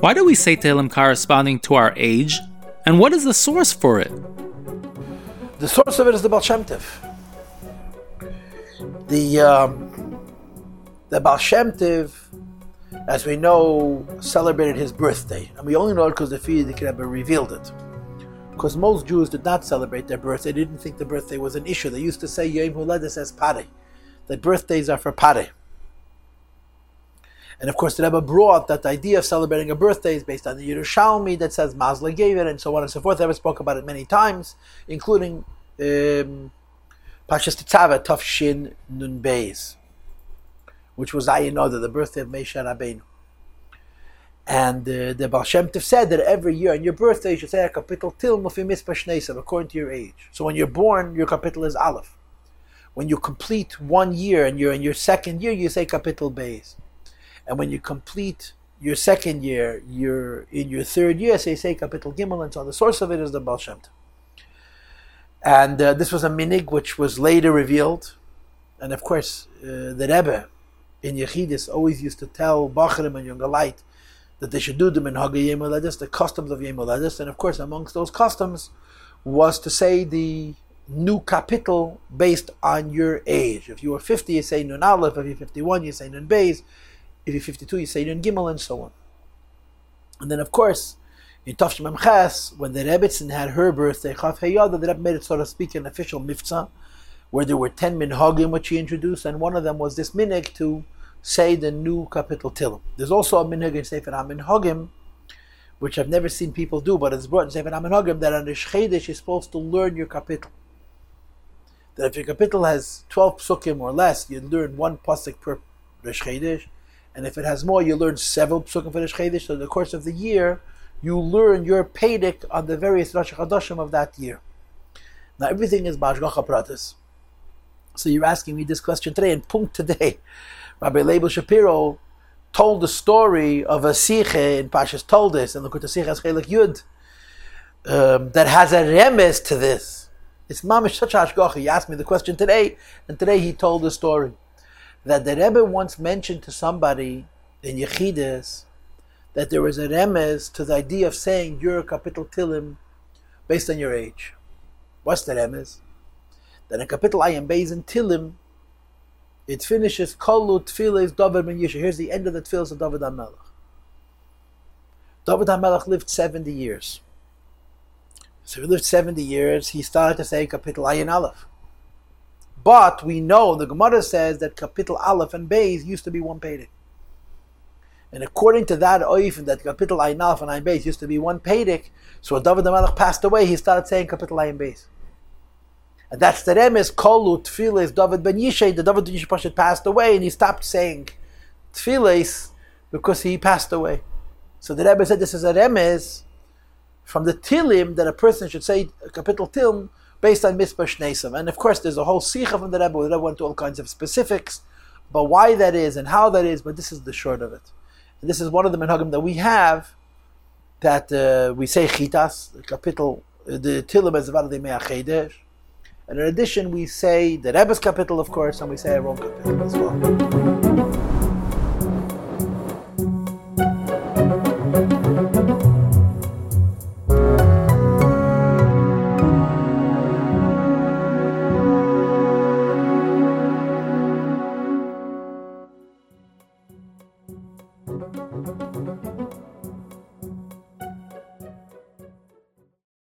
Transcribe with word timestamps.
Why 0.00 0.14
do 0.14 0.24
we 0.24 0.34
say 0.34 0.56
Tehillim 0.56 0.90
corresponding 0.90 1.58
to 1.60 1.74
our 1.74 1.92
age? 1.94 2.40
And 2.86 2.98
what 2.98 3.12
is 3.12 3.24
the 3.24 3.34
source 3.34 3.70
for 3.70 4.00
it? 4.00 4.10
The 5.58 5.68
source 5.68 5.98
of 5.98 6.08
it 6.08 6.14
is 6.14 6.22
the 6.22 6.28
Baal 6.30 6.40
Shem 6.40 6.64
Tov. 6.64 6.82
The, 9.08 9.40
um, 9.40 10.18
the 11.10 11.20
Baal 11.20 11.36
Shem 11.36 11.72
Tov, 11.72 12.14
as 13.08 13.26
we 13.26 13.36
know, 13.36 14.06
celebrated 14.22 14.76
his 14.76 14.90
birthday. 14.90 15.52
And 15.58 15.66
we 15.66 15.76
only 15.76 15.92
know 15.92 16.06
it 16.06 16.12
because 16.12 16.30
the 16.30 16.38
Frierdiker 16.38 16.80
Rebbe 16.80 17.04
revealed 17.04 17.52
it. 17.52 17.70
Because 18.52 18.78
most 18.78 19.06
Jews 19.06 19.28
did 19.28 19.44
not 19.44 19.66
celebrate 19.66 20.08
their 20.08 20.16
birthday. 20.16 20.50
They 20.52 20.60
didn't 20.60 20.78
think 20.78 20.96
the 20.96 21.04
birthday 21.04 21.36
was 21.36 21.56
an 21.56 21.66
issue. 21.66 21.90
They 21.90 22.00
used 22.00 22.20
to 22.20 22.28
say 22.28 22.46
Yom 22.46 22.72
Huledes 22.72 23.18
as 23.18 23.32
Pare, 23.32 23.66
that 24.28 24.40
birthdays 24.40 24.88
are 24.88 24.96
for 24.96 25.12
Pare. 25.12 25.50
And 27.60 27.68
of 27.68 27.76
course, 27.76 27.96
the 27.96 28.02
Rebbe 28.02 28.22
brought 28.22 28.68
that 28.68 28.86
idea 28.86 29.18
of 29.18 29.26
celebrating 29.26 29.70
a 29.70 29.74
birthday 29.74 30.14
is 30.16 30.24
based 30.24 30.46
on 30.46 30.56
the 30.56 30.68
Yerushalmi 30.68 31.38
that 31.38 31.52
says 31.52 31.74
Mazla 31.74 32.16
gave 32.16 32.38
it, 32.38 32.46
and 32.46 32.58
so 32.58 32.74
on 32.74 32.82
and 32.82 32.90
so 32.90 33.00
forth. 33.02 33.18
The 33.18 33.24
Rebbe 33.24 33.34
spoke 33.34 33.60
about 33.60 33.76
it 33.76 33.84
many 33.84 34.06
times, 34.06 34.56
including 34.88 35.44
um, 35.78 36.50
Pashas 37.28 37.56
Tetzaveh, 37.62 38.02
Tov 38.02 38.22
Shin 38.22 38.74
Nun 38.88 39.20
Beis, 39.20 39.76
which 40.96 41.12
was 41.12 41.28
Ayinoda, 41.28 41.80
the 41.80 41.88
birthday 41.90 42.22
of 42.22 42.28
Moshe 42.28 42.54
Rabbeinu. 42.54 43.02
And 44.46 44.88
uh, 44.88 45.12
the 45.12 45.28
Baal 45.28 45.44
Shem 45.44 45.68
Tov 45.68 45.82
said 45.82 46.08
that 46.10 46.20
every 46.20 46.56
year 46.56 46.72
on 46.72 46.82
your 46.82 46.94
birthday 46.94 47.32
you 47.32 47.36
should 47.36 47.50
say 47.50 47.64
a 47.64 47.68
capital 47.68 48.10
Til 48.12 48.38
Mufimis 48.38 48.82
Pashnesav, 48.82 49.38
according 49.38 49.68
to 49.68 49.78
your 49.78 49.92
age. 49.92 50.14
So 50.32 50.46
when 50.46 50.56
you're 50.56 50.66
born, 50.66 51.14
your 51.14 51.26
capital 51.26 51.64
is 51.64 51.76
Aleph. 51.76 52.16
When 52.94 53.08
you 53.08 53.18
complete 53.18 53.80
one 53.80 54.14
year 54.14 54.46
and 54.46 54.58
you're 54.58 54.72
in 54.72 54.82
your 54.82 54.94
second 54.94 55.42
year, 55.42 55.52
you 55.52 55.68
say 55.68 55.84
capital 55.84 56.32
Beis. 56.32 56.74
And 57.46 57.58
when 57.58 57.70
you 57.70 57.80
complete 57.80 58.52
your 58.80 58.96
second 58.96 59.44
year, 59.44 59.82
you're 59.88 60.46
in 60.50 60.68
your 60.68 60.84
third 60.84 61.20
year, 61.20 61.38
say 61.38 61.54
say 61.54 61.74
Kapitel 61.74 62.16
Gimel, 62.16 62.42
and 62.44 62.52
so 62.52 62.64
the 62.64 62.72
source 62.72 63.00
of 63.02 63.10
it 63.10 63.20
is 63.20 63.32
the 63.32 63.40
Baal 63.40 63.58
Shem 63.58 63.78
And 65.42 65.80
uh, 65.80 65.94
this 65.94 66.12
was 66.12 66.24
a 66.24 66.30
minig 66.30 66.70
which 66.70 66.98
was 66.98 67.18
later 67.18 67.52
revealed. 67.52 68.14
And 68.80 68.92
of 68.92 69.02
course, 69.02 69.48
uh, 69.62 69.92
the 69.92 70.08
Rebbe 70.08 70.48
in 71.02 71.16
Yechidis 71.16 71.68
always 71.68 72.02
used 72.02 72.18
to 72.20 72.26
tell 72.26 72.68
Bachrim 72.68 73.18
and 73.18 73.28
Yungalite 73.28 73.82
that 74.38 74.50
they 74.50 74.58
should 74.58 74.78
do 74.78 74.88
in 74.88 74.94
Hagay 74.94 75.48
Yemoledis, 75.48 75.98
the 75.98 76.06
customs 76.06 76.50
of 76.50 76.60
Yemoledis. 76.60 77.20
And 77.20 77.28
of 77.28 77.36
course, 77.36 77.58
amongst 77.58 77.94
those 77.94 78.10
customs 78.10 78.70
was 79.22 79.58
to 79.60 79.70
say 79.70 80.04
the 80.04 80.54
new 80.88 81.20
capital 81.20 82.00
based 82.14 82.50
on 82.62 82.90
your 82.90 83.22
age. 83.26 83.68
If 83.68 83.82
you 83.82 83.92
were 83.92 84.00
50, 84.00 84.32
you 84.32 84.42
say 84.42 84.64
Nun 84.64 84.82
Aleph. 84.82 85.16
If 85.18 85.26
you're 85.26 85.36
51, 85.36 85.84
you 85.84 85.92
say 85.92 86.08
Nun 86.08 86.26
Beis. 86.26 86.62
If 87.26 87.34
you're 87.34 87.42
52, 87.42 87.78
you 87.78 87.86
say 87.86 88.04
Nun 88.04 88.22
Gimel, 88.22 88.50
and 88.50 88.60
so 88.60 88.82
on. 88.82 88.90
And 90.20 90.30
then, 90.30 90.40
of 90.40 90.50
course, 90.50 90.96
in 91.46 91.56
Tafshim 91.56 91.98
Ches, 92.02 92.52
when 92.56 92.72
the 92.72 92.84
Rebbetzin 92.84 93.30
had 93.30 93.50
her 93.50 93.72
birthday, 93.72 94.14
Chav 94.14 94.38
Heyada, 94.38 94.80
the 94.80 94.88
Rebbe 94.88 95.00
made 95.00 95.16
it, 95.16 95.24
so 95.24 95.36
to 95.36 95.46
speak, 95.46 95.74
an 95.74 95.86
official 95.86 96.20
mitzvah, 96.20 96.68
where 97.30 97.44
there 97.44 97.56
were 97.56 97.68
10 97.68 97.98
minhagim 97.98 98.50
which 98.50 98.68
he 98.68 98.78
introduced, 98.78 99.24
and 99.24 99.40
one 99.40 99.56
of 99.56 99.64
them 99.64 99.78
was 99.78 99.96
this 99.96 100.10
minig 100.10 100.52
to 100.54 100.84
say 101.22 101.54
the 101.54 101.70
new 101.70 102.08
capital 102.12 102.50
Tilim. 102.50 102.80
There's 102.96 103.10
also 103.10 103.38
a 103.38 103.44
minig 103.44 103.74
in 103.74 103.84
Sefer 103.84 104.10
HaMinhagim, 104.10 104.88
which 105.78 105.98
I've 105.98 106.08
never 106.08 106.28
seen 106.28 106.52
people 106.52 106.80
do, 106.80 106.98
but 106.98 107.12
it's 107.12 107.26
brought 107.26 107.44
in 107.44 107.50
Sefer 107.50 107.70
HaMinhagim 107.70 108.20
that 108.20 108.32
on 108.32 108.44
the 108.44 109.00
you're 109.06 109.14
supposed 109.14 109.52
to 109.52 109.58
learn 109.58 109.96
your 109.96 110.06
capital. 110.06 110.50
That 111.94 112.06
if 112.06 112.16
your 112.16 112.26
capital 112.26 112.64
has 112.64 113.04
12 113.08 113.38
psukim 113.38 113.80
or 113.80 113.92
less, 113.92 114.28
you 114.28 114.40
learn 114.40 114.76
one 114.76 114.98
pasuk 114.98 115.40
per 115.40 115.58
Rosh 116.02 116.22
and 117.14 117.26
if 117.26 117.36
it 117.36 117.44
has 117.44 117.64
more, 117.64 117.82
you 117.82 117.96
learn 117.96 118.16
several 118.16 118.62
psukim 118.62 118.92
for 118.92 119.00
the 119.00 119.06
Chodesh. 119.06 119.46
So 119.46 119.54
in 119.54 119.60
the 119.60 119.66
course 119.66 119.92
of 119.92 120.04
the 120.04 120.12
year, 120.12 120.60
you 121.02 121.18
learn 121.18 121.64
your 121.64 121.84
Pedic 121.84 122.44
on 122.50 122.66
the 122.66 122.76
various 122.76 123.14
Rosh 123.14 123.32
Chodeshim 123.32 123.78
of 123.78 123.90
that 123.90 124.18
year. 124.18 124.40
Now 125.38 125.48
everything 125.48 125.86
is 125.86 125.96
Bashgacha 125.96 126.46
Pratis. 126.46 126.94
So 127.96 128.08
you're 128.08 128.24
asking 128.24 128.56
me 128.56 128.64
this 128.64 128.80
question 128.80 129.14
today, 129.14 129.32
and 129.32 129.46
Punkt 129.46 129.74
today, 129.74 130.18
Rabbi 130.80 131.00
Leibel 131.00 131.30
Shapiro 131.30 131.98
told 132.52 132.80
the 132.80 132.88
story 132.88 133.64
of 133.64 133.84
a 133.84 133.90
Siche 133.90 134.58
in 134.58 134.70
Pashas 134.70 135.04
Toldis, 135.04 135.54
and 135.54 135.64
look 135.64 135.74
at 135.74 135.82
the 135.82 135.88
Siche 135.88 136.06
Chelik 136.22 136.46
Yud, 136.46 136.82
um, 137.86 138.30
that 138.32 138.46
has 138.46 138.72
a 138.72 138.82
remes 138.82 139.42
to 139.44 139.56
this. 139.56 140.08
It's 140.48 140.62
mamish 140.62 140.96
such 140.96 141.12
hashgacha. 141.12 141.56
He 141.56 141.68
asked 141.68 141.88
me 141.88 141.96
the 141.96 142.04
question 142.04 142.36
today, 142.36 142.76
and 143.08 143.18
today 143.18 143.38
he 143.38 143.52
told 143.52 143.82
the 143.82 143.90
story 143.90 144.32
that 145.04 145.24
the 145.24 145.36
Rebbe 145.36 145.64
once 145.64 145.98
mentioned 145.98 146.42
to 146.44 146.52
somebody 146.52 147.26
in 147.62 147.76
Yechidus 147.76 148.64
that 149.34 149.50
there 149.50 149.62
was 149.62 149.78
a 149.78 149.88
remes 149.88 150.52
to 150.52 150.64
the 150.64 150.74
idea 150.74 151.06
of 151.06 151.14
saying 151.14 151.60
your 151.60 151.82
capital 151.82 152.24
tilim 152.24 152.76
based 153.48 153.70
on 153.70 153.78
your 153.78 153.94
age. 153.94 154.34
What's 155.02 155.22
the 155.22 155.34
remes? 155.34 155.78
That 156.68 156.80
a 156.80 156.86
capital 156.86 157.20
Ayam 157.20 157.46
based 157.46 157.72
in 157.72 157.82
Tilim, 157.82 158.32
it 159.48 159.62
finishes 159.62 160.14
Kolu 160.14 160.60
Tfilis 160.60 161.14
David 161.14 161.46
Ben 161.46 161.58
Yishay. 161.58 161.80
Here's 161.80 161.96
the 161.96 162.12
end 162.12 162.26
of 162.26 162.32
the 162.32 162.42
Tfilis 162.42 162.70
of 162.70 162.78
David 162.78 163.00
HaMelech. 163.00 163.34
David 165.26 165.48
HaMelech 165.48 165.86
lived 165.86 166.08
70 166.08 166.52
years. 166.52 167.00
So 168.44 168.60
he 168.60 168.66
lived 168.66 168.84
70 168.84 169.22
years, 169.22 169.68
he 169.68 169.82
started 169.82 170.16
to 170.18 170.24
say 170.24 170.46
capital 170.46 170.84
Ayin 170.84 171.12
Aleph. 171.12 171.46
But 172.62 173.04
we 173.04 173.20
know, 173.20 173.54
the 173.54 173.66
Gemara 173.66 174.02
says 174.02 174.38
that 174.38 174.56
capital 174.56 174.96
Aleph 174.96 175.34
and 175.34 175.48
Beis 175.48 175.84
used 175.84 176.04
to 176.04 176.10
be 176.10 176.20
one 176.20 176.40
Pedic. 176.40 176.68
And 178.12 178.22
according 178.22 178.66
to 178.66 178.76
that 178.76 179.02
oif, 179.02 179.36
that 179.44 179.62
capital 179.62 179.98
Ayin 179.98 180.20
Aleph 180.20 180.42
and 180.42 180.50
Ayin 180.50 180.64
Beis 180.64 180.84
used 180.84 181.00
to 181.00 181.06
be 181.06 181.18
one 181.18 181.40
Pedic, 181.40 181.90
so 182.20 182.34
when 182.34 182.42
David 182.42 182.64
HaMelech 182.64 182.96
passed 182.96 183.24
away, 183.24 183.46
he 183.46 183.56
started 183.56 183.86
saying 183.86 184.08
capital 184.08 184.36
Ayin 184.38 184.58
Beis. 184.58 184.86
And 186.10 186.20
that's 186.20 186.42
the 186.42 186.54
remes, 186.54 186.92
Kolu 186.92 187.42
Tfilis 187.42 187.94
David 187.94 188.22
Ben 188.22 188.36
Yishay, 188.36 188.74
the 188.74 188.82
David 188.82 189.04
Ben 189.04 189.14
Yishay 189.14 189.54
passed 189.54 189.86
away, 189.86 190.16
and 190.16 190.24
he 190.24 190.30
stopped 190.30 190.64
saying 190.64 191.08
Tfilis 191.72 192.50
because 192.90 193.22
he 193.22 193.38
passed 193.38 193.72
away. 193.72 194.02
So 194.58 194.74
the 194.74 194.84
Rebbe 194.84 195.06
said 195.06 195.20
this 195.20 195.34
is 195.34 195.44
a 195.44 195.54
remes 195.54 196.22
from 197.04 197.24
the 197.24 197.32
Tilim 197.32 197.96
that 197.96 198.06
a 198.06 198.12
person 198.12 198.48
should 198.48 198.64
say 198.64 198.90
capital 199.14 199.48
Tilim 199.48 199.88
based 200.20 200.44
on 200.44 200.56
Mitzvah 200.56 200.84
Shnesim. 200.84 201.38
And 201.38 201.48
of 201.48 201.56
course, 201.56 201.80
there's 201.80 201.96
a 201.96 202.04
whole 202.04 202.20
Sikha 202.20 202.58
from 202.58 202.70
the 202.70 202.78
Rebbe, 202.78 202.92
the 202.92 203.04
Rebbe 203.04 203.18
went 203.18 203.38
to 203.38 203.44
all 203.44 203.54
kinds 203.54 203.78
of 203.78 203.88
specifics 203.88 204.62
but 205.12 205.24
why 205.24 205.54
that 205.54 205.74
is 205.74 205.96
and 205.96 206.08
how 206.08 206.30
that 206.30 206.44
is, 206.44 206.62
but 206.62 206.76
this 206.76 206.92
is 206.92 207.02
the 207.02 207.12
short 207.12 207.42
of 207.42 207.52
it. 207.52 207.62
And 208.20 208.30
this 208.30 208.40
is 208.40 208.50
one 208.50 208.66
of 208.66 208.72
the 208.72 208.78
menhagim 208.78 209.10
that 209.10 209.20
we 209.20 209.34
have 209.34 209.92
that 210.80 211.10
uh, 211.12 211.54
we 211.54 211.66
say 211.66 211.86
Chitas, 211.86 212.52
the 212.52 212.62
capital, 212.62 213.22
the 213.44 213.82
Tilim 213.86 214.16
is 214.16 214.28
about 214.28 214.50
the 214.50 214.58
Me'achedesh. 214.58 215.34
And 216.08 216.18
in 216.18 216.26
addition, 216.26 216.70
we 216.70 216.86
say 216.86 217.36
the 217.36 217.52
Rebbe's 217.52 217.78
capital, 217.78 218.18
of 218.18 218.30
course, 218.30 218.60
and 218.60 218.70
we 218.70 218.76
say 218.76 218.96
our 218.96 219.08
own 219.08 219.16
capital 219.16 219.62
as 219.62 219.76
well. 219.76 220.29